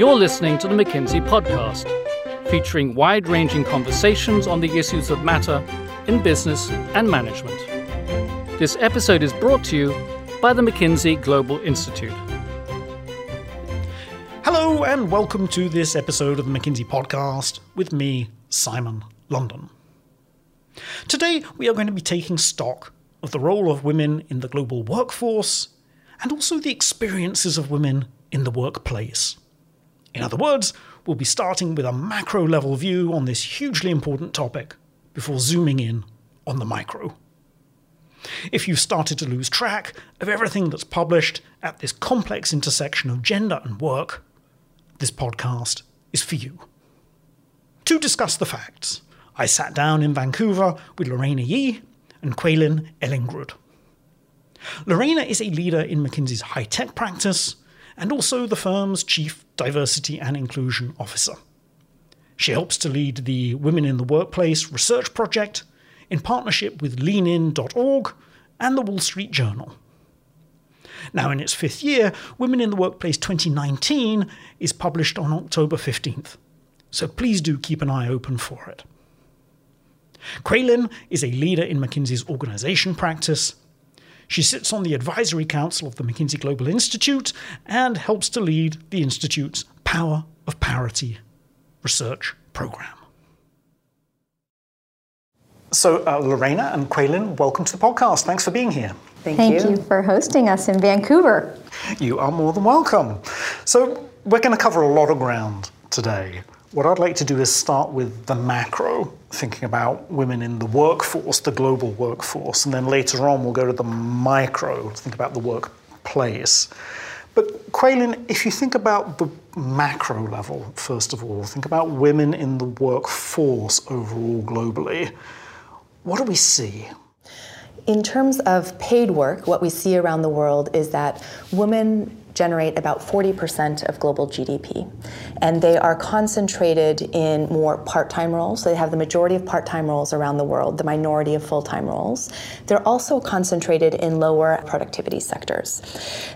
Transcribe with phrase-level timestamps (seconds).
[0.00, 1.86] You're listening to the McKinsey Podcast,
[2.48, 5.62] featuring wide ranging conversations on the issues that matter
[6.06, 7.58] in business and management.
[8.58, 9.94] This episode is brought to you
[10.40, 12.14] by the McKinsey Global Institute.
[14.42, 19.68] Hello, and welcome to this episode of the McKinsey Podcast with me, Simon London.
[21.08, 24.48] Today, we are going to be taking stock of the role of women in the
[24.48, 25.68] global workforce
[26.22, 29.36] and also the experiences of women in the workplace.
[30.14, 30.72] In other words,
[31.06, 34.74] we'll be starting with a macro level view on this hugely important topic
[35.14, 36.04] before zooming in
[36.46, 37.16] on the micro.
[38.52, 43.22] If you've started to lose track of everything that's published at this complex intersection of
[43.22, 44.22] gender and work,
[44.98, 46.58] this podcast is for you.
[47.86, 49.02] To discuss the facts,
[49.36, 51.80] I sat down in Vancouver with Lorena Yee
[52.20, 53.52] and Kweilin Ellingrud.
[54.84, 57.56] Lorena is a leader in McKinsey's high tech practice
[58.00, 61.34] and also the firm's chief diversity and inclusion officer.
[62.34, 65.62] She helps to lead the Women in the Workplace research project
[66.08, 68.14] in partnership with leanin.org
[68.58, 69.76] and the Wall Street Journal.
[71.12, 74.26] Now, in its fifth year, Women in the Workplace 2019
[74.58, 76.36] is published on October 15th,
[76.90, 78.84] so please do keep an eye open for it.
[80.42, 83.56] Kweilin is a leader in McKinsey's organization practice.
[84.30, 87.32] She sits on the advisory council of the McKinsey Global Institute
[87.66, 91.18] and helps to lead the Institute's Power of Parity
[91.82, 92.94] research program.
[95.72, 98.22] So, uh, Lorena and Kweilin, welcome to the podcast.
[98.22, 98.94] Thanks for being here.
[99.24, 99.70] Thank, Thank you.
[99.70, 101.58] you for hosting us in Vancouver.
[101.98, 103.18] You are more than welcome.
[103.64, 106.42] So, we're going to cover a lot of ground today.
[106.72, 110.66] What I'd like to do is start with the macro, thinking about women in the
[110.66, 115.34] workforce, the global workforce, and then later on we'll go to the micro, think about
[115.34, 116.68] the workplace.
[117.34, 122.34] But Kweilin, if you think about the macro level, first of all, think about women
[122.34, 125.12] in the workforce overall globally.
[126.04, 126.86] What do we see?
[127.88, 131.20] In terms of paid work, what we see around the world is that
[131.50, 134.90] women generate about 40% of global GDP.
[135.42, 138.64] And they are concentrated in more part time roles.
[138.64, 141.60] They have the majority of part time roles around the world, the minority of full
[141.60, 142.30] time roles.
[142.66, 145.82] They're also concentrated in lower productivity sectors.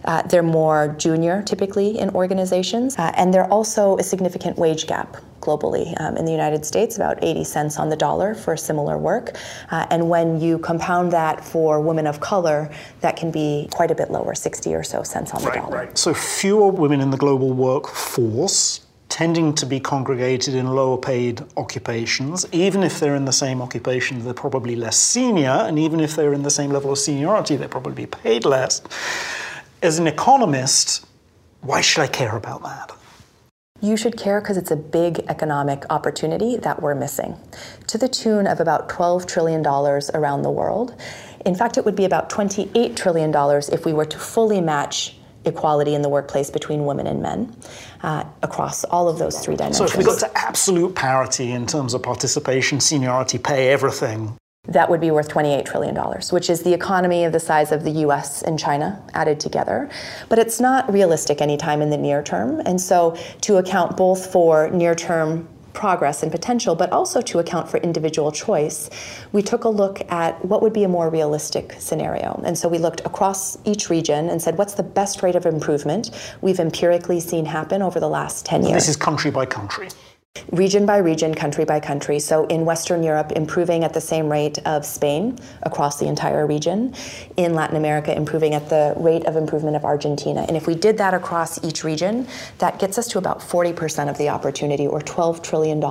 [0.04, 5.16] Uh, they're more junior, typically, in organizations, uh, and they're also a significant wage gap
[5.44, 5.94] globally.
[6.00, 9.36] Um, in the United States, about 80 cents on the dollar for similar work.
[9.70, 13.94] Uh, and when you compound that for women of color, that can be quite a
[13.94, 15.76] bit lower, 60 or so cents on the right, dollar.
[15.76, 15.98] Right.
[15.98, 22.46] So fewer women in the global workforce tending to be congregated in lower paid occupations.
[22.50, 26.32] Even if they're in the same occupation, they're probably less senior, and even if they're
[26.32, 28.82] in the same level of seniority, they're probably paid less.
[29.82, 31.06] As an economist,
[31.60, 32.90] why should I care about that?
[33.84, 37.36] You should care because it's a big economic opportunity that we're missing,
[37.86, 40.98] to the tune of about $12 trillion around the world.
[41.44, 43.30] In fact, it would be about $28 trillion
[43.70, 47.54] if we were to fully match equality in the workplace between women and men
[48.02, 49.76] uh, across all of those three dimensions.
[49.76, 54.88] So, if we got to absolute parity in terms of participation, seniority, pay, everything, that
[54.88, 55.94] would be worth $28 trillion,
[56.30, 59.90] which is the economy of the size of the US and China added together.
[60.28, 62.60] But it's not realistic anytime in the near term.
[62.60, 67.68] And so, to account both for near term progress and potential, but also to account
[67.68, 68.88] for individual choice,
[69.32, 72.40] we took a look at what would be a more realistic scenario.
[72.44, 76.10] And so we looked across each region and said, what's the best rate of improvement
[76.42, 78.74] we've empirically seen happen over the last 10 years?
[78.82, 79.88] This is country by country
[80.54, 82.18] region by region, country by country.
[82.18, 86.94] So in Western Europe, improving at the same rate of Spain across the entire region.
[87.36, 90.44] In Latin America, improving at the rate of improvement of Argentina.
[90.46, 92.26] And if we did that across each region,
[92.58, 95.82] that gets us to about 40% of the opportunity, or $12 trillion.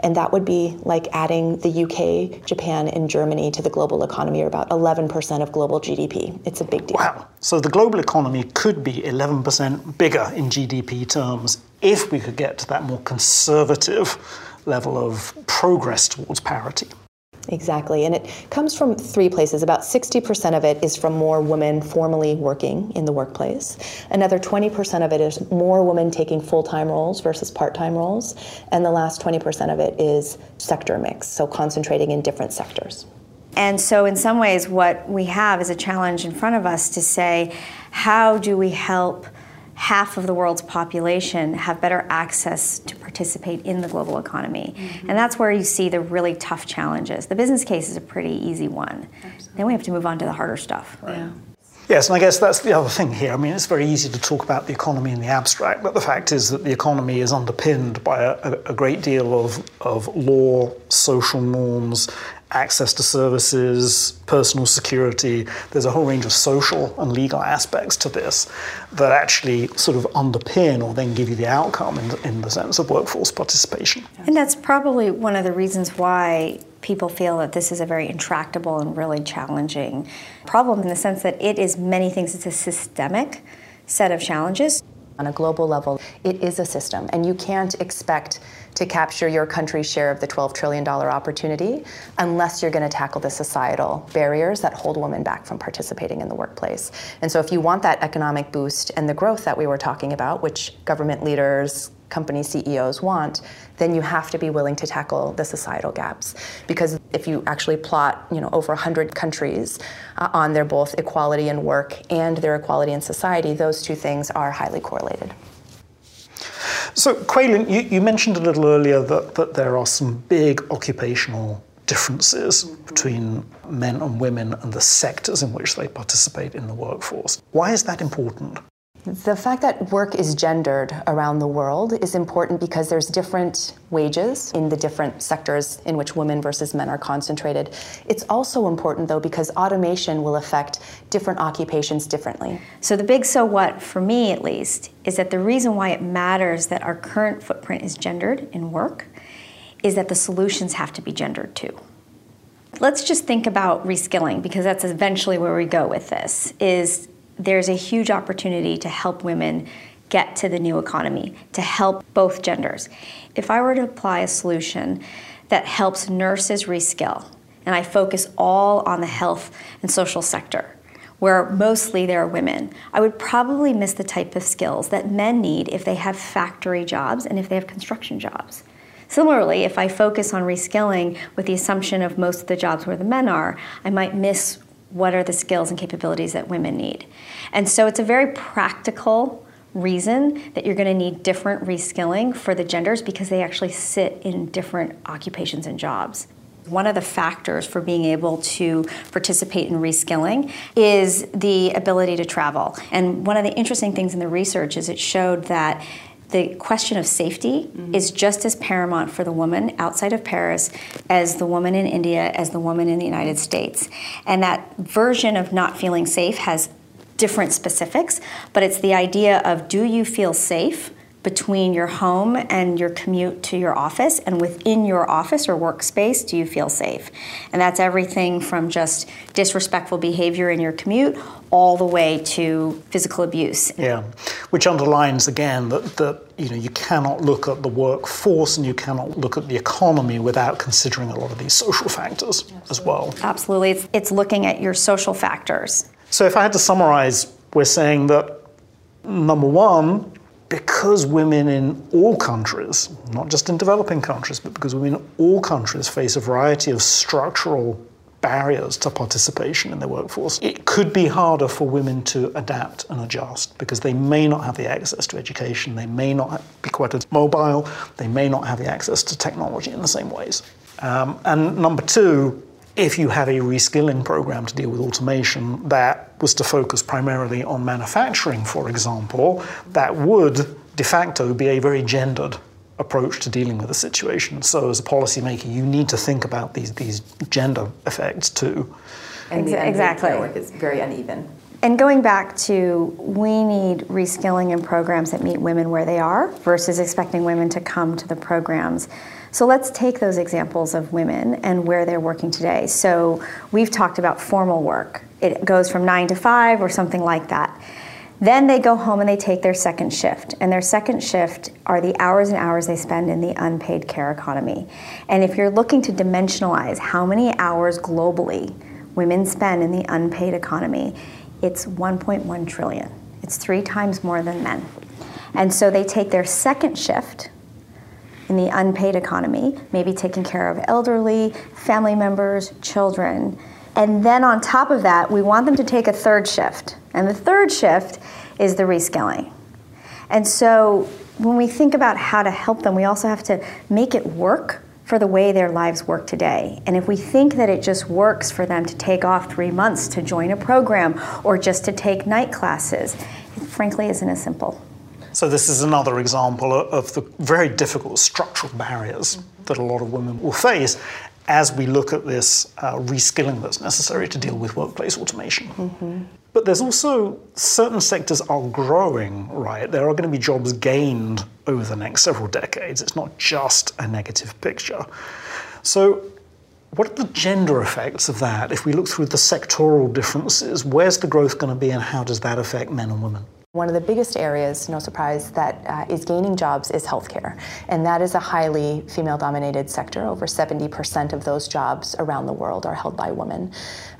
[0.00, 4.42] And that would be like adding the UK, Japan, and Germany to the global economy,
[4.42, 6.38] or about 11% of global GDP.
[6.44, 6.96] It's a big deal.
[6.98, 7.28] Wow.
[7.40, 12.58] So the global economy could be 11% bigger in GDP terms if we could get
[12.58, 14.18] to that more conservative
[14.66, 16.88] level of progress towards parity.
[17.48, 18.04] Exactly.
[18.04, 19.62] And it comes from three places.
[19.62, 24.04] About 60% of it is from more women formally working in the workplace.
[24.10, 28.34] Another 20% of it is more women taking full time roles versus part time roles.
[28.72, 33.06] And the last 20% of it is sector mix, so concentrating in different sectors.
[33.56, 36.90] And so, in some ways, what we have is a challenge in front of us
[36.90, 37.56] to say,
[37.90, 39.26] how do we help
[39.76, 44.74] half of the world's population have better access to participate in the global economy.
[44.76, 45.10] Mm-hmm.
[45.10, 47.26] And that's where you see the really tough challenges.
[47.26, 49.06] The business case is a pretty easy one.
[49.22, 49.56] Absolutely.
[49.56, 50.96] Then we have to move on to the harder stuff.
[51.02, 51.18] Right.
[51.18, 51.30] Yeah.
[51.88, 53.32] Yes, and I guess that's the other thing here.
[53.32, 56.00] I mean, it's very easy to talk about the economy in the abstract, but the
[56.00, 60.72] fact is that the economy is underpinned by a, a great deal of, of law,
[60.88, 62.08] social norms,
[62.52, 65.46] access to services, personal security.
[65.72, 68.50] There's a whole range of social and legal aspects to this
[68.92, 72.50] that actually sort of underpin or then give you the outcome in the, in the
[72.50, 74.04] sense of workforce participation.
[74.26, 78.08] And that's probably one of the reasons why people feel that this is a very
[78.08, 80.08] intractable and really challenging
[80.46, 82.34] problem in the sense that it is many things.
[82.34, 83.42] It's a systemic
[83.86, 84.82] set of challenges.
[85.18, 88.38] On a global level, it is a system, and you can't expect
[88.76, 91.82] to capture your country's share of the $12 trillion opportunity
[92.18, 96.28] unless you're going to tackle the societal barriers that hold women back from participating in
[96.28, 96.92] the workplace.
[97.22, 100.12] And so, if you want that economic boost and the growth that we were talking
[100.12, 103.42] about, which government leaders, company CEOs want,
[103.78, 106.34] then you have to be willing to tackle the societal gaps.
[106.66, 109.78] Because if you actually plot, you know, over 100 countries
[110.18, 114.30] uh, on their both equality in work and their equality in society, those two things
[114.30, 115.34] are highly correlated.
[116.94, 121.62] So, Kweilin, you, you mentioned a little earlier that, that there are some big occupational
[121.86, 127.40] differences between men and women and the sectors in which they participate in the workforce.
[127.52, 128.58] Why is that important?
[129.06, 134.50] The fact that work is gendered around the world is important because there's different wages
[134.50, 137.70] in the different sectors in which women versus men are concentrated.
[138.08, 142.60] It's also important though because automation will affect different occupations differently.
[142.80, 146.02] So the big so what for me at least is that the reason why it
[146.02, 149.06] matters that our current footprint is gendered in work
[149.84, 151.78] is that the solutions have to be gendered too.
[152.80, 157.06] Let's just think about reskilling because that's eventually where we go with this is
[157.38, 159.66] there's a huge opportunity to help women
[160.08, 162.88] get to the new economy, to help both genders.
[163.34, 165.02] If I were to apply a solution
[165.48, 167.26] that helps nurses reskill,
[167.64, 170.76] and I focus all on the health and social sector,
[171.18, 175.40] where mostly there are women, I would probably miss the type of skills that men
[175.40, 178.62] need if they have factory jobs and if they have construction jobs.
[179.08, 182.96] Similarly, if I focus on reskilling with the assumption of most of the jobs where
[182.96, 184.58] the men are, I might miss
[184.90, 187.06] what are the skills and capabilities that women need.
[187.52, 189.44] And so it's a very practical
[189.74, 194.20] reason that you're going to need different reskilling for the genders because they actually sit
[194.22, 196.28] in different occupations and jobs.
[196.66, 202.24] One of the factors for being able to participate in reskilling is the ability to
[202.24, 202.76] travel.
[202.90, 205.84] And one of the interesting things in the research is it showed that
[206.30, 207.94] the question of safety mm-hmm.
[207.94, 210.70] is just as paramount for the woman outside of Paris
[211.08, 213.88] as the woman in India, as the woman in the United States.
[214.26, 216.68] And that version of not feeling safe has
[217.16, 218.20] different specifics,
[218.52, 220.90] but it's the idea of do you feel safe
[221.26, 226.24] between your home and your commute to your office and within your office or workspace
[226.24, 227.10] do you feel safe?
[227.52, 231.18] And that's everything from just disrespectful behavior in your commute
[231.50, 233.72] all the way to physical abuse.
[233.76, 234.04] Yeah
[234.50, 238.74] which underlines again that, that you know you cannot look at the workforce and you
[238.74, 242.70] cannot look at the economy without considering a lot of these social factors absolutely.
[242.70, 243.14] as well.
[243.22, 243.70] Absolutely.
[243.72, 245.90] It's, it's looking at your social factors.
[246.10, 248.40] So if i had to summarize we're saying that
[249.04, 250.12] number one
[250.48, 255.40] because women in all countries, not just in developing countries, but because women in all
[255.40, 257.80] countries face a variety of structural
[258.20, 263.00] barriers to participation in the workforce, it could be harder for women to adapt and
[263.00, 266.94] adjust because they may not have the access to education, they may not be quite
[266.94, 270.42] as mobile, they may not have the access to technology in the same ways.
[270.80, 272.42] Um, and number two,
[272.76, 277.44] if you have a reskilling program to deal with automation that was to focus primarily
[277.44, 282.36] on manufacturing, for example, that would de facto be a very gendered
[282.78, 284.42] approach to dealing with the situation.
[284.42, 288.74] So, as a policymaker, you need to think about these, these gender effects too.
[289.30, 290.10] And the exactly.
[290.10, 291.28] network is very uneven.
[291.62, 296.28] And going back to we need reskilling and programs that meet women where they are
[296.28, 298.88] versus expecting women to come to the programs.
[299.36, 302.66] So let's take those examples of women and where they're working today.
[302.66, 305.04] So we've talked about formal work.
[305.20, 307.60] It goes from 9 to 5 or something like that.
[308.18, 310.34] Then they go home and they take their second shift.
[310.40, 314.10] And their second shift are the hours and hours they spend in the unpaid care
[314.10, 314.66] economy.
[315.06, 318.54] And if you're looking to dimensionalize how many hours globally
[318.94, 320.94] women spend in the unpaid economy,
[321.42, 322.90] it's 1.1 trillion.
[323.22, 324.66] It's three times more than men.
[325.34, 327.28] And so they take their second shift,
[328.28, 333.38] in the unpaid economy, maybe taking care of elderly, family members, children.
[333.76, 336.76] And then on top of that, we want them to take a third shift.
[336.94, 337.98] And the third shift
[338.38, 339.32] is the reskilling.
[340.08, 343.94] And so when we think about how to help them, we also have to make
[343.94, 346.62] it work for the way their lives work today.
[346.64, 349.88] And if we think that it just works for them to take off three months
[349.88, 354.60] to join a program or just to take night classes, it frankly isn't as simple.
[355.16, 359.90] So, this is another example of the very difficult structural barriers that a lot of
[359.90, 360.76] women will face
[361.26, 365.48] as we look at this uh, reskilling that's necessary to deal with workplace automation.
[365.48, 366.02] Mm-hmm.
[366.34, 369.70] But there's also certain sectors are growing, right?
[369.70, 372.82] There are going to be jobs gained over the next several decades.
[372.82, 374.84] It's not just a negative picture.
[375.62, 376.12] So,
[376.72, 378.52] what are the gender effects of that?
[378.52, 382.04] If we look through the sectoral differences, where's the growth going to be and how
[382.04, 383.24] does that affect men and women?
[383.56, 387.40] One of the biggest areas, no surprise, that uh, is gaining jobs is healthcare.
[387.68, 390.06] And that is a highly female dominated sector.
[390.06, 393.50] Over 70% of those jobs around the world are held by women.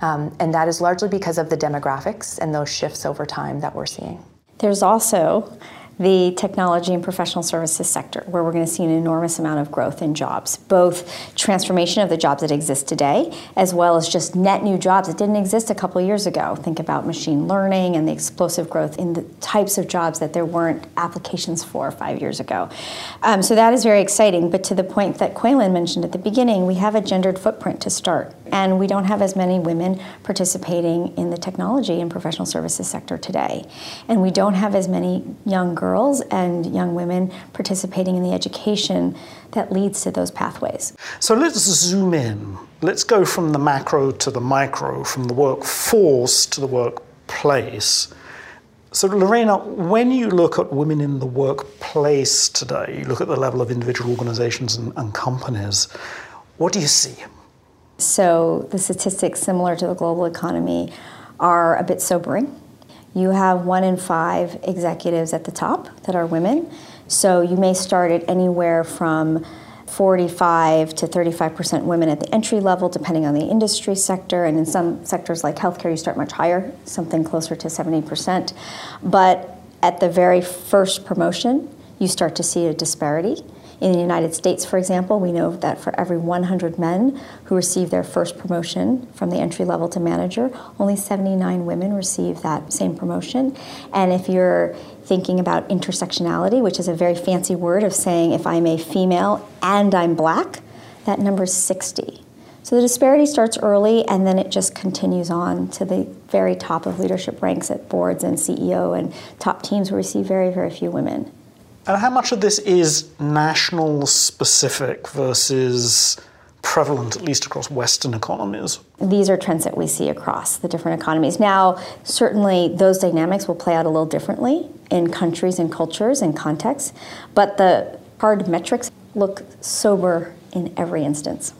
[0.02, 3.74] Um, and that is largely because of the demographics and those shifts over time that
[3.74, 4.22] we're seeing.
[4.58, 5.58] There's also
[5.98, 9.72] the technology and professional services sector, where we're going to see an enormous amount of
[9.72, 14.36] growth in jobs, both transformation of the jobs that exist today, as well as just
[14.36, 16.54] net new jobs that didn't exist a couple years ago.
[16.54, 20.44] Think about machine learning and the explosive growth in the types of jobs that there
[20.44, 22.68] weren't applications for five years ago.
[23.22, 24.50] Um, so that is very exciting.
[24.50, 27.80] But to the point that Kweilin mentioned at the beginning, we have a gendered footprint
[27.82, 32.46] to start, and we don't have as many women participating in the technology and professional
[32.46, 33.64] services sector today,
[34.08, 39.16] and we don't have as many young girls and young women participating in the education
[39.52, 40.94] that leads to those pathways.
[41.20, 42.58] So let's zoom in.
[42.82, 48.12] Let's go from the macro to the micro, from the workforce to the workplace.
[48.92, 53.36] So, Lorena, when you look at women in the workplace today, you look at the
[53.36, 55.88] level of individual organizations and, and companies,
[56.56, 57.14] what do you see?
[57.98, 60.92] So, the statistics, similar to the global economy,
[61.40, 62.54] are a bit sobering
[63.16, 66.70] you have one in five executives at the top that are women.
[67.08, 69.42] So you may start at anywhere from
[69.86, 74.44] 45 to 35% women at the entry level, depending on the industry sector.
[74.44, 78.52] And in some sectors like healthcare, you start much higher, something closer to 70%.
[79.02, 83.42] But at the very first promotion, you start to see a disparity.
[83.80, 87.90] In the United States, for example, we know that for every 100 men who receive
[87.90, 92.96] their first promotion from the entry level to manager, only 79 women receive that same
[92.96, 93.54] promotion.
[93.92, 98.46] And if you're thinking about intersectionality, which is a very fancy word of saying if
[98.46, 100.60] I'm a female and I'm black,
[101.04, 102.22] that number is 60.
[102.62, 106.86] So the disparity starts early and then it just continues on to the very top
[106.86, 110.70] of leadership ranks at boards and CEO and top teams where we see very, very
[110.70, 111.30] few women.
[111.86, 116.16] And how much of this is national specific versus
[116.62, 118.80] prevalent, at least across Western economies?
[119.00, 121.38] These are trends that we see across the different economies.
[121.38, 126.36] Now, certainly those dynamics will play out a little differently in countries and cultures and
[126.36, 126.92] contexts,
[127.34, 131.54] but the hard metrics look sober in every instance.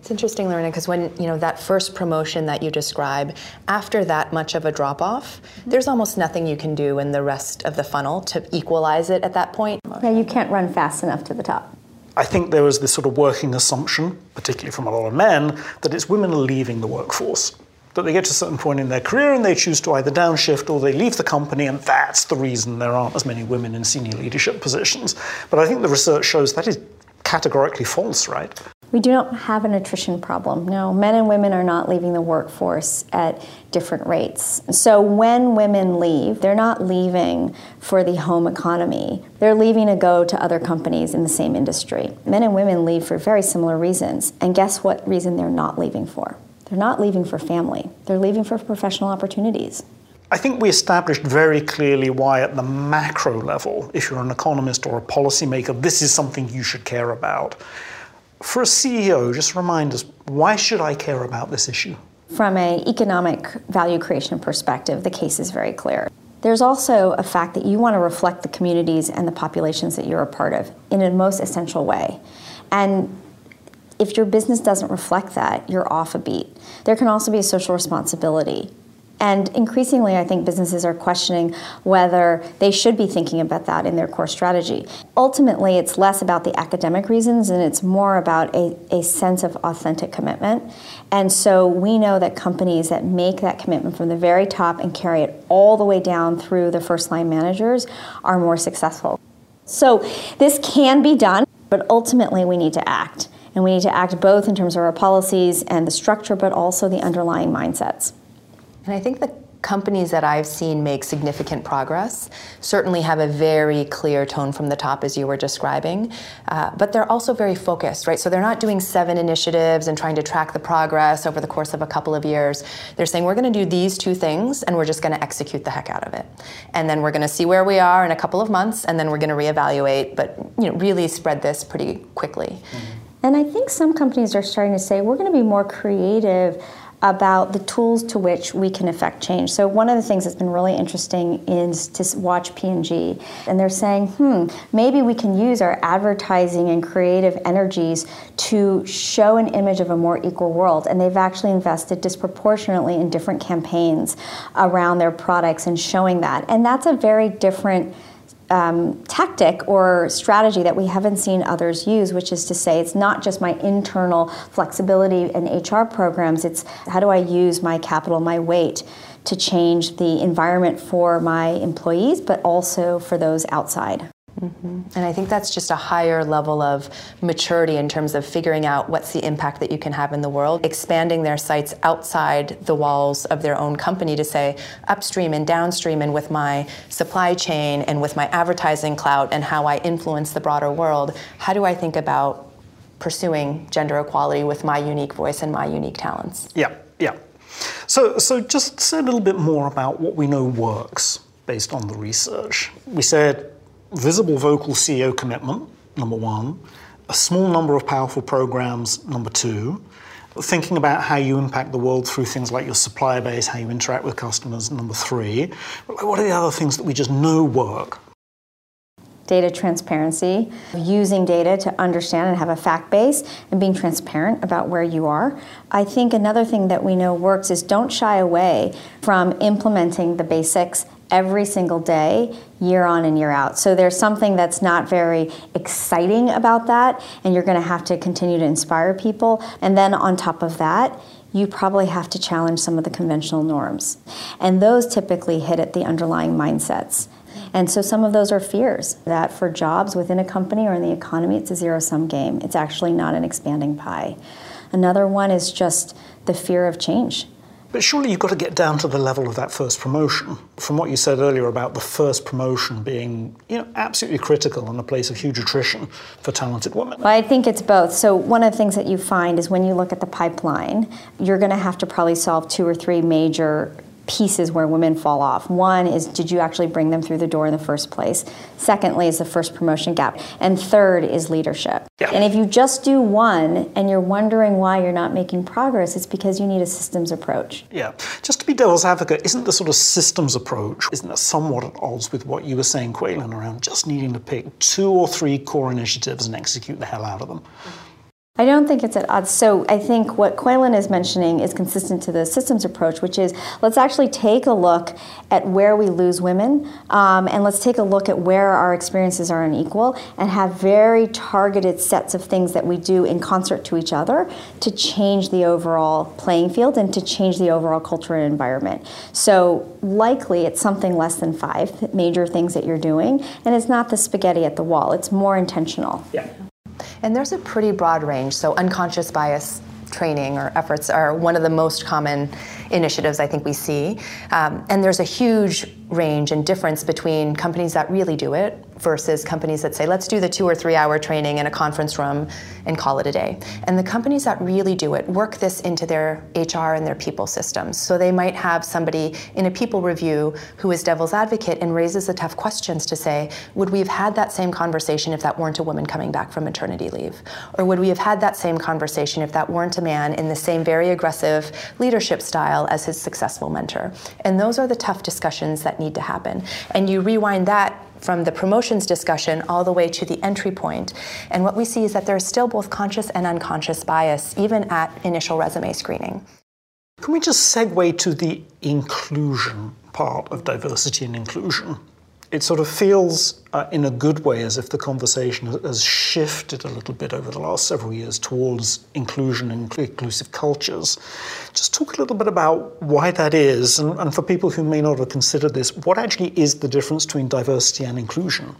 [0.00, 3.36] It's interesting, Lorena, because when you know that first promotion that you describe,
[3.68, 5.70] after that much of a drop off, mm-hmm.
[5.70, 9.22] there's almost nothing you can do in the rest of the funnel to equalize it
[9.22, 9.80] at that point.
[10.02, 11.76] Yeah, you can't run fast enough to the top.
[12.16, 15.58] I think there was this sort of working assumption, particularly from a lot of men,
[15.82, 17.54] that it's women leaving the workforce.
[17.94, 20.10] That they get to a certain point in their career and they choose to either
[20.10, 23.74] downshift or they leave the company, and that's the reason there aren't as many women
[23.74, 25.14] in senior leadership positions.
[25.50, 26.78] But I think the research shows that is
[27.22, 28.58] categorically false, right?
[28.92, 30.66] We do not have an attrition problem.
[30.66, 34.62] No, men and women are not leaving the workforce at different rates.
[34.72, 39.24] So when women leave, they're not leaving for the home economy.
[39.38, 42.10] They're leaving to go to other companies in the same industry.
[42.26, 44.32] Men and women leave for very similar reasons.
[44.40, 46.36] And guess what reason they're not leaving for?
[46.64, 47.90] They're not leaving for family.
[48.06, 49.84] They're leaving for professional opportunities.
[50.32, 54.86] I think we established very clearly why, at the macro level, if you're an economist
[54.86, 57.56] or a policymaker, this is something you should care about.
[58.42, 61.96] For a CEO, just remind us why should I care about this issue?
[62.34, 66.08] From an economic value creation perspective, the case is very clear.
[66.42, 70.06] There's also a fact that you want to reflect the communities and the populations that
[70.06, 72.18] you're a part of in a most essential way.
[72.72, 73.14] And
[73.98, 76.46] if your business doesn't reflect that, you're off a beat.
[76.84, 78.70] There can also be a social responsibility
[79.20, 83.96] and increasingly, I think businesses are questioning whether they should be thinking about that in
[83.96, 84.86] their core strategy.
[85.14, 89.56] Ultimately, it's less about the academic reasons and it's more about a, a sense of
[89.56, 90.72] authentic commitment.
[91.12, 94.94] And so we know that companies that make that commitment from the very top and
[94.94, 97.86] carry it all the way down through the first line managers
[98.24, 99.20] are more successful.
[99.66, 99.98] So
[100.38, 103.28] this can be done, but ultimately we need to act.
[103.54, 106.52] And we need to act both in terms of our policies and the structure, but
[106.52, 108.12] also the underlying mindsets.
[108.86, 109.32] And I think the
[109.62, 114.76] companies that I've seen make significant progress certainly have a very clear tone from the
[114.76, 116.12] top, as you were describing,
[116.48, 118.18] uh, but they're also very focused, right?
[118.18, 121.74] So they're not doing seven initiatives and trying to track the progress over the course
[121.74, 122.64] of a couple of years.
[122.96, 125.64] They're saying, we're going to do these two things and we're just going to execute
[125.64, 126.26] the heck out of it.
[126.72, 128.98] And then we're going to see where we are in a couple of months and
[128.98, 132.46] then we're going to reevaluate, but you know, really spread this pretty quickly.
[132.46, 133.00] Mm-hmm.
[133.22, 136.64] And I think some companies are starting to say, we're going to be more creative
[137.02, 139.50] about the tools to which we can affect change.
[139.50, 143.68] So one of the things that's been really interesting is to watch P&G and they're
[143.68, 149.80] saying, "Hmm, maybe we can use our advertising and creative energies to show an image
[149.80, 154.16] of a more equal world." And they've actually invested disproportionately in different campaigns
[154.56, 156.44] around their products and showing that.
[156.48, 157.94] And that's a very different
[158.50, 162.94] um, tactic or strategy that we haven't seen others use, which is to say it's
[162.94, 168.20] not just my internal flexibility and HR programs, it's how do I use my capital,
[168.20, 168.82] my weight
[169.24, 174.10] to change the environment for my employees, but also for those outside.
[174.42, 174.82] Mm-hmm.
[174.94, 176.88] And I think that's just a higher level of
[177.20, 180.28] maturity in terms of figuring out what's the impact that you can have in the
[180.28, 184.56] world, expanding their sights outside the walls of their own company to say
[184.88, 189.66] upstream and downstream, and with my supply chain and with my advertising clout and how
[189.66, 192.50] I influence the broader world, how do I think about
[192.98, 196.48] pursuing gender equality with my unique voice and my unique talents?
[196.54, 197.16] Yeah, yeah.
[197.86, 201.88] So, so just say a little bit more about what we know works based on
[201.88, 202.70] the research.
[202.86, 203.52] We said
[203.92, 206.58] visible vocal CEO commitment, number one,
[207.08, 209.82] a small number of powerful programs, number two,
[210.42, 213.68] thinking about how you impact the world through things like your supplier base, how you
[213.68, 215.46] interact with customers, number three.
[215.86, 217.98] What are the other things that we just know work?
[219.26, 224.68] Data transparency, using data to understand and have a fact base, and being transparent about
[224.68, 225.40] where you are.
[225.70, 230.24] I think another thing that we know works is don't shy away from implementing the
[230.24, 233.58] basics every single day, year on and year out.
[233.58, 237.96] So there's something that's not very exciting about that, and you're going to have to
[237.98, 239.42] continue to inspire people.
[239.60, 240.98] And then on top of that,
[241.32, 243.98] you probably have to challenge some of the conventional norms.
[244.40, 247.08] And those typically hit at the underlying mindsets.
[247.52, 250.82] And so some of those are fears that for jobs within a company or in
[250.82, 252.40] the economy, it's a zero sum game.
[252.42, 254.16] It's actually not an expanding pie.
[254.72, 255.96] Another one is just
[256.26, 257.26] the fear of change.
[257.72, 260.36] But surely you've got to get down to the level of that first promotion.
[260.56, 264.80] From what you said earlier about the first promotion being, you know, absolutely critical and
[264.80, 265.86] a place of huge attrition
[266.20, 267.00] for talented women.
[267.00, 267.92] Well, I think it's both.
[267.92, 270.92] So one of the things that you find is when you look at the pipeline,
[271.20, 273.76] you're going to have to probably solve two or three major
[274.10, 275.48] pieces where women fall off.
[275.48, 278.24] One is did you actually bring them through the door in the first place?
[278.56, 280.18] Secondly is the first promotion gap.
[280.40, 281.86] And third is leadership.
[282.00, 282.10] Yeah.
[282.12, 286.06] And if you just do one and you're wondering why you're not making progress, it's
[286.06, 287.64] because you need a systems approach.
[287.70, 287.92] Yeah.
[288.22, 291.72] Just to be devil's advocate, isn't the sort of systems approach, isn't that somewhat at
[291.80, 295.38] odds with what you were saying, Kweilin, around just needing to pick two or three
[295.38, 297.38] core initiatives and execute the hell out of them?
[297.38, 297.89] Mm-hmm.
[298.40, 299.30] I don't think it's at odds.
[299.30, 303.34] So I think what Kweilin is mentioning is consistent to the systems approach, which is
[303.60, 304.96] let's actually take a look
[305.30, 309.30] at where we lose women, um, and let's take a look at where our experiences
[309.30, 313.76] are unequal, and have very targeted sets of things that we do in concert to
[313.76, 314.26] each other
[314.60, 318.90] to change the overall playing field and to change the overall culture and environment.
[319.12, 323.90] So likely it's something less than five major things that you're doing, and it's not
[323.90, 324.92] the spaghetti at the wall.
[324.92, 326.06] It's more intentional.
[326.14, 326.32] Yeah.
[327.02, 328.34] And there's a pretty broad range.
[328.34, 332.30] So, unconscious bias training or efforts are one of the most common
[332.70, 333.98] initiatives I think we see.
[334.30, 339.24] Um, and there's a huge range and difference between companies that really do it versus
[339.24, 342.28] companies that say, let's do the two or three hour training in a conference room
[342.66, 343.38] and call it a day.
[343.64, 347.26] And the companies that really do it work this into their HR and their people
[347.26, 347.78] systems.
[347.78, 352.06] So they might have somebody in a people review who is devil's advocate and raises
[352.06, 355.58] the tough questions to say, would we have had that same conversation if that weren't
[355.58, 357.22] a woman coming back from maternity leave?
[357.58, 360.36] Or would we have had that same conversation if that weren't a man in the
[360.36, 363.92] same very aggressive leadership style as his successful mentor?
[364.20, 366.42] And those are the tough discussions that need to happen.
[366.72, 370.92] And you rewind that from the promotions discussion all the way to the entry point.
[371.30, 374.64] And what we see is that there is still both conscious and unconscious bias, even
[374.64, 376.24] at initial resume screening.
[377.00, 381.76] Can we just segue to the inclusion part of diversity and inclusion?
[382.32, 386.64] It sort of feels uh, in a good way as if the conversation has shifted
[386.64, 390.96] a little bit over the last several years towards inclusion and inclusive cultures.
[391.52, 394.80] Just talk a little bit about why that is, and, and for people who may
[394.80, 398.54] not have considered this, what actually is the difference between diversity and inclusion?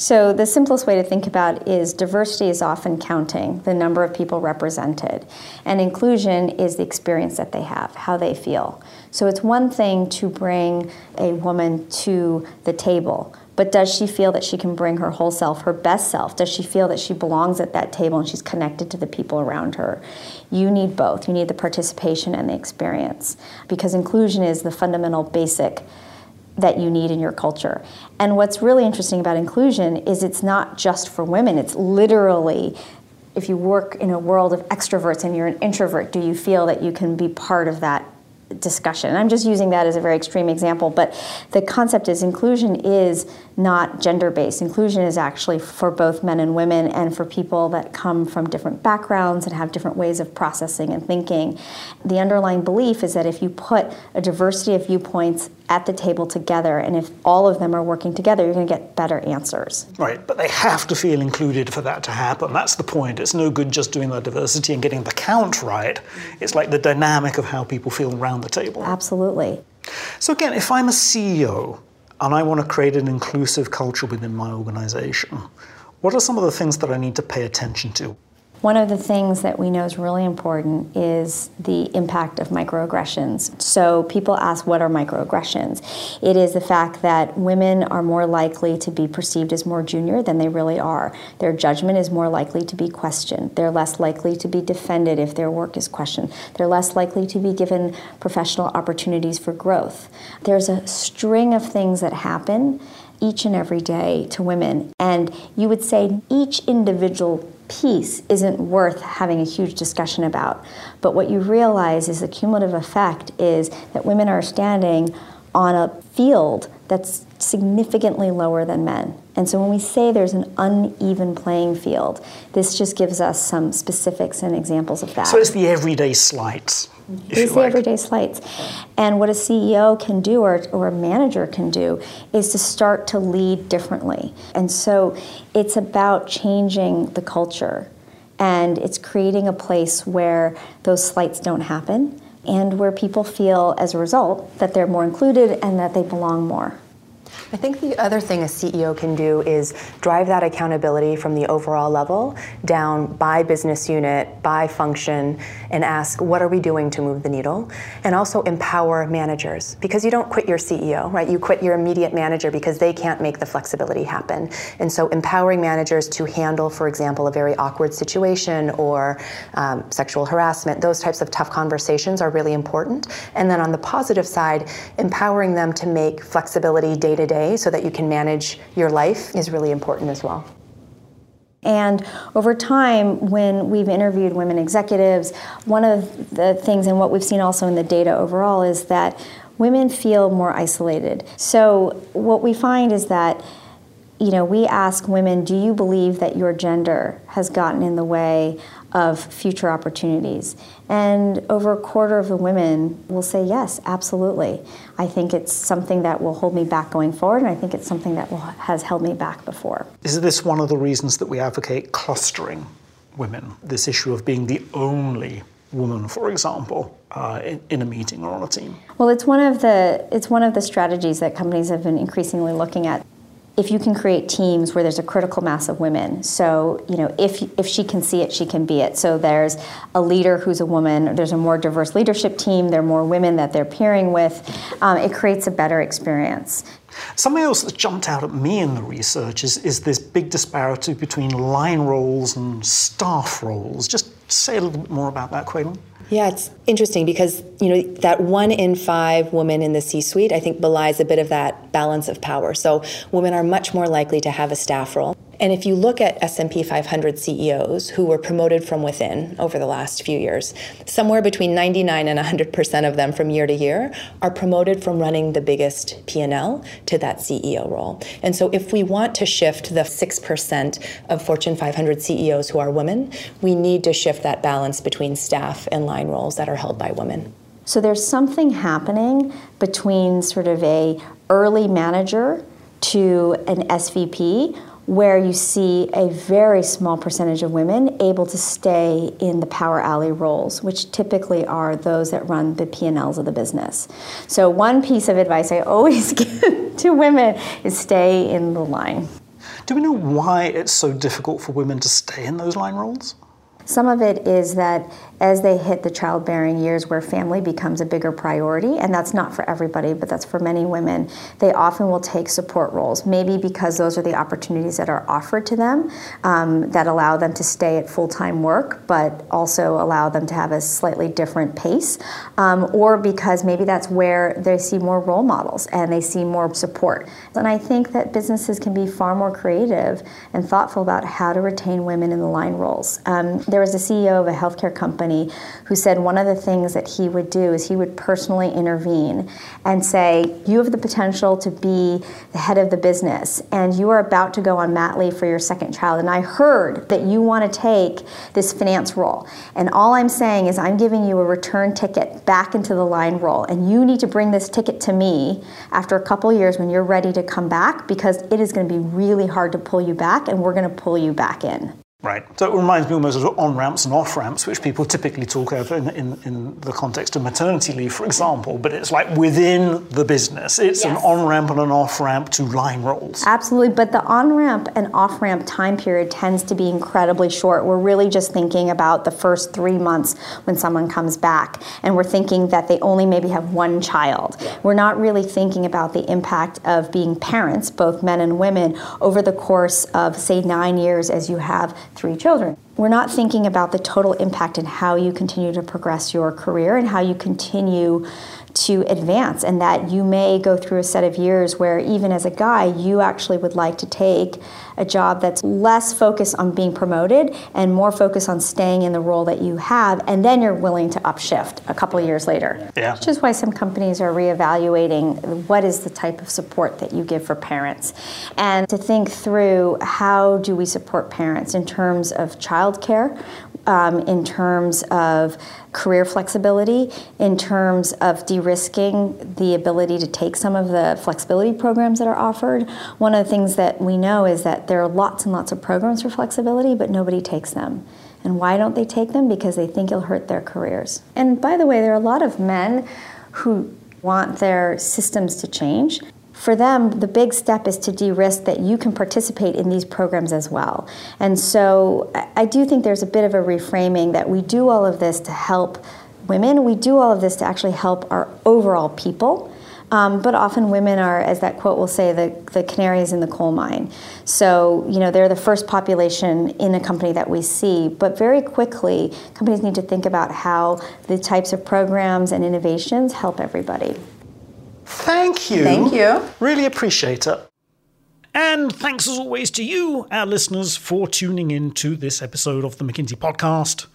[0.00, 4.14] So, the simplest way to think about is diversity is often counting the number of
[4.14, 5.26] people represented,
[5.66, 8.82] and inclusion is the experience that they have, how they feel.
[9.10, 14.32] So, it's one thing to bring a woman to the table, but does she feel
[14.32, 16.34] that she can bring her whole self, her best self?
[16.34, 19.38] Does she feel that she belongs at that table and she's connected to the people
[19.38, 20.00] around her?
[20.50, 21.28] You need both.
[21.28, 23.36] You need the participation and the experience
[23.68, 25.82] because inclusion is the fundamental basic
[26.60, 27.82] that you need in your culture.
[28.18, 32.76] And what's really interesting about inclusion is it's not just for women, it's literally
[33.36, 36.66] if you work in a world of extroverts and you're an introvert, do you feel
[36.66, 38.04] that you can be part of that
[38.58, 39.14] discussion.
[39.14, 41.14] I'm just using that as a very extreme example, but
[41.52, 44.60] the concept is inclusion is not gender based.
[44.60, 48.82] Inclusion is actually for both men and women and for people that come from different
[48.82, 51.58] backgrounds and have different ways of processing and thinking.
[52.04, 56.26] The underlying belief is that if you put a diversity of viewpoints at the table
[56.26, 59.86] together and if all of them are working together, you're going to get better answers.
[59.98, 62.52] Right, but they have to feel included for that to happen.
[62.52, 63.20] That's the point.
[63.20, 66.00] It's no good just doing the diversity and getting the count right.
[66.40, 68.84] It's like the dynamic of how people feel around the table.
[68.84, 69.62] Absolutely.
[70.18, 71.80] So, again, if I'm a CEO
[72.20, 75.38] and I want to create an inclusive culture within my organization,
[76.00, 78.16] what are some of the things that I need to pay attention to?
[78.60, 83.60] One of the things that we know is really important is the impact of microaggressions.
[83.60, 85.80] So people ask, what are microaggressions?
[86.22, 90.22] It is the fact that women are more likely to be perceived as more junior
[90.22, 91.16] than they really are.
[91.38, 93.56] Their judgment is more likely to be questioned.
[93.56, 96.30] They're less likely to be defended if their work is questioned.
[96.58, 100.10] They're less likely to be given professional opportunities for growth.
[100.42, 102.78] There's a string of things that happen
[103.22, 104.92] each and every day to women.
[104.98, 110.64] And you would say each individual piece isn't worth having a huge discussion about.
[111.00, 115.14] But what you realize is the cumulative effect is that women are standing
[115.54, 119.16] on a field that's significantly lower than men.
[119.40, 122.22] And so when we say there's an uneven playing field,
[122.52, 125.28] this just gives us some specifics and examples of that.
[125.28, 126.90] So it's the everyday slights.
[127.30, 127.68] It's the like.
[127.68, 128.42] everyday slights.
[128.98, 132.02] And what a CEO can do or, or a manager can do
[132.34, 134.34] is to start to lead differently.
[134.54, 135.16] And so
[135.54, 137.90] it's about changing the culture
[138.38, 143.94] and it's creating a place where those slights don't happen and where people feel as
[143.94, 146.78] a result that they're more included and that they belong more.
[147.52, 151.46] I think the other thing a CEO can do is drive that accountability from the
[151.46, 155.36] overall level down by business unit, by function,
[155.70, 157.68] and ask, what are we doing to move the needle?
[158.04, 161.28] And also empower managers because you don't quit your CEO, right?
[161.28, 164.48] You quit your immediate manager because they can't make the flexibility happen.
[164.78, 169.20] And so empowering managers to handle, for example, a very awkward situation or
[169.54, 173.08] um, sexual harassment, those types of tough conversations are really important.
[173.34, 177.70] And then on the positive side, empowering them to make flexibility day to day so
[177.70, 180.44] that you can manage your life is really important as well.
[181.62, 187.24] And over time, when we've interviewed women executives, one of the things, and what we've
[187.24, 189.18] seen also in the data overall, is that
[189.58, 191.24] women feel more isolated.
[191.36, 193.44] So, what we find is that
[194.20, 198.04] you know, we ask women, do you believe that your gender has gotten in the
[198.04, 198.60] way
[198.92, 200.56] of future opportunities?
[200.88, 204.60] And over a quarter of the women will say yes, absolutely.
[204.98, 207.86] I think it's something that will hold me back going forward, and I think it's
[207.86, 209.86] something that will, has held me back before.
[210.02, 212.66] Is this one of the reasons that we advocate clustering
[213.16, 213.52] women?
[213.62, 218.32] This issue of being the only woman, for example, uh, in, in, a meeting or
[218.32, 218.76] on a team?
[218.98, 222.52] Well, it's one of the it's one of the strategies that companies have been increasingly
[222.52, 223.04] looking at
[223.60, 226.22] if you can create teams where there's a critical mass of women.
[226.22, 228.96] So you know if if she can see it she can be it.
[228.96, 229.56] So there's
[229.94, 231.14] a leader who's a woman.
[231.14, 232.70] There's a more diverse leadership team.
[232.70, 234.34] There are more women that they're pairing with.
[234.80, 236.64] Um, it creates a better experience.
[237.16, 240.94] Something else that jumped out at me in the research is, is this big disparity
[240.94, 243.86] between line roles and staff roles.
[243.86, 245.78] Just say a little bit more about that, Kweilin.
[246.10, 250.40] Yeah, it's interesting because you know that one in five women in the C-suite, I
[250.40, 252.54] think, belies a bit of that balance of power.
[252.54, 255.16] So women are much more likely to have a staff role.
[255.40, 259.66] And if you look at S&P 500 CEOs who were promoted from within over the
[259.66, 260.52] last few years,
[260.84, 265.32] somewhere between 99 and 100% of them from year to year are promoted from running
[265.32, 268.02] the biggest P&L to that CEO role.
[268.22, 272.70] And so if we want to shift the 6% of Fortune 500 CEOs who are
[272.70, 276.78] women, we need to shift that balance between staff and line roles that are held
[276.78, 277.32] by women.
[277.70, 282.44] So there's something happening between sort of a early manager
[282.80, 289.14] to an SVP where you see a very small percentage of women able to stay
[289.20, 293.30] in the power alley roles, which typically are those that run the P&Ls of the
[293.30, 293.86] business.
[294.26, 299.06] So one piece of advice I always give to women is stay in the line.
[299.66, 303.14] Do we know why it's so difficult for women to stay in those line roles?
[303.64, 307.84] Some of it is that as they hit the childbearing years where family becomes a
[307.84, 311.08] bigger priority, and that's not for everybody, but that's for many women,
[311.40, 315.44] they often will take support roles, maybe because those are the opportunities that are offered
[315.44, 315.90] to them
[316.24, 320.32] um, that allow them to stay at full time work, but also allow them to
[320.32, 321.98] have a slightly different pace,
[322.38, 326.52] um, or because maybe that's where they see more role models and they see more
[326.54, 327.08] support.
[327.34, 330.02] And I think that businesses can be far more creative
[330.32, 333.00] and thoughtful about how to retain women in the line roles.
[333.04, 335.09] Um, there was a CEO of a healthcare company
[335.66, 339.30] who said one of the things that he would do is he would personally intervene
[339.64, 343.90] and say, You have the potential to be the head of the business, and you
[343.90, 346.00] are about to go on mat leave for your second child.
[346.00, 349.26] And I heard that you want to take this finance role.
[349.54, 353.18] And all I'm saying is, I'm giving you a return ticket back into the line
[353.18, 355.42] role, and you need to bring this ticket to me
[355.72, 358.74] after a couple years when you're ready to come back because it is going to
[358.74, 361.79] be really hard to pull you back, and we're going to pull you back in.
[362.02, 362.24] Right.
[362.38, 365.52] So it reminds me almost of on ramps and off ramps, which people typically talk
[365.52, 368.56] of in, in, in, the context of maternity leave, for example.
[368.56, 370.90] But it's like within the business, it's yes.
[370.90, 373.22] an on ramp and an off ramp to line roles.
[373.26, 373.74] Absolutely.
[373.74, 377.66] But the on ramp and off ramp time period tends to be incredibly short.
[377.66, 382.02] We're really just thinking about the first three months when someone comes back, and we're
[382.02, 384.38] thinking that they only maybe have one child.
[384.62, 389.20] We're not really thinking about the impact of being parents, both men and women, over
[389.20, 392.56] the course of, say, nine years as you have three children.
[392.76, 396.76] We're not thinking about the total impact and how you continue to progress your career
[396.76, 398.06] and how you continue
[398.54, 402.24] to advance, and that you may go through a set of years where, even as
[402.24, 404.36] a guy, you actually would like to take
[404.76, 409.00] a job that's less focused on being promoted and more focused on staying in the
[409.00, 412.70] role that you have, and then you're willing to upshift a couple of years later.
[412.76, 412.94] Yeah.
[412.94, 417.04] Which is why some companies are reevaluating what is the type of support that you
[417.04, 417.92] give for parents,
[418.36, 423.22] and to think through how do we support parents in terms of childcare,
[423.70, 425.38] um, in terms of
[425.70, 431.56] career flexibility, in terms of de risking the ability to take some of the flexibility
[431.56, 432.68] programs that are offered.
[432.98, 435.62] One of the things that we know is that there are lots and lots of
[435.62, 437.86] programs for flexibility, but nobody takes them.
[438.24, 439.28] And why don't they take them?
[439.28, 441.02] Because they think it'll hurt their careers.
[441.14, 442.88] And by the way, there are a lot of men
[443.30, 446.00] who want their systems to change
[446.40, 449.84] for them, the big step is to de risk that you can participate in these
[449.84, 450.88] programs as well.
[451.18, 454.86] And so I do think there's a bit of a reframing that we do all
[454.86, 455.84] of this to help
[456.28, 459.54] women, we do all of this to actually help our overall people.
[459.90, 463.26] Um, but often women are, as that quote will say, the, the canaries in the
[463.26, 463.92] coal mine.
[464.24, 467.88] So, you know, they're the first population in a company that we see.
[467.88, 473.12] But very quickly, companies need to think about how the types of programs and innovations
[473.12, 473.96] help everybody.
[475.10, 475.64] Thank you.
[475.64, 476.22] Thank you.
[476.38, 477.40] Really appreciate it.
[478.32, 482.78] And thanks as always to you, our listeners, for tuning in to this episode of
[482.78, 483.86] the McKinsey Podcast.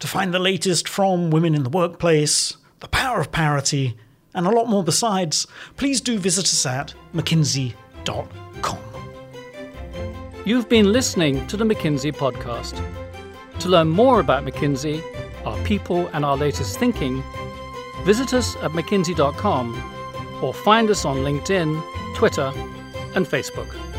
[0.00, 3.96] To find the latest from women in the workplace, the power of parity,
[4.34, 5.46] and a lot more besides,
[5.78, 8.78] please do visit us at mckinsey.com.
[10.44, 12.78] You've been listening to the McKinsey Podcast.
[13.60, 15.02] To learn more about McKinsey,
[15.46, 17.22] our people, and our latest thinking,
[18.04, 19.91] visit us at mckinsey.com
[20.42, 21.82] or find us on LinkedIn,
[22.14, 22.52] Twitter,
[23.14, 23.91] and Facebook.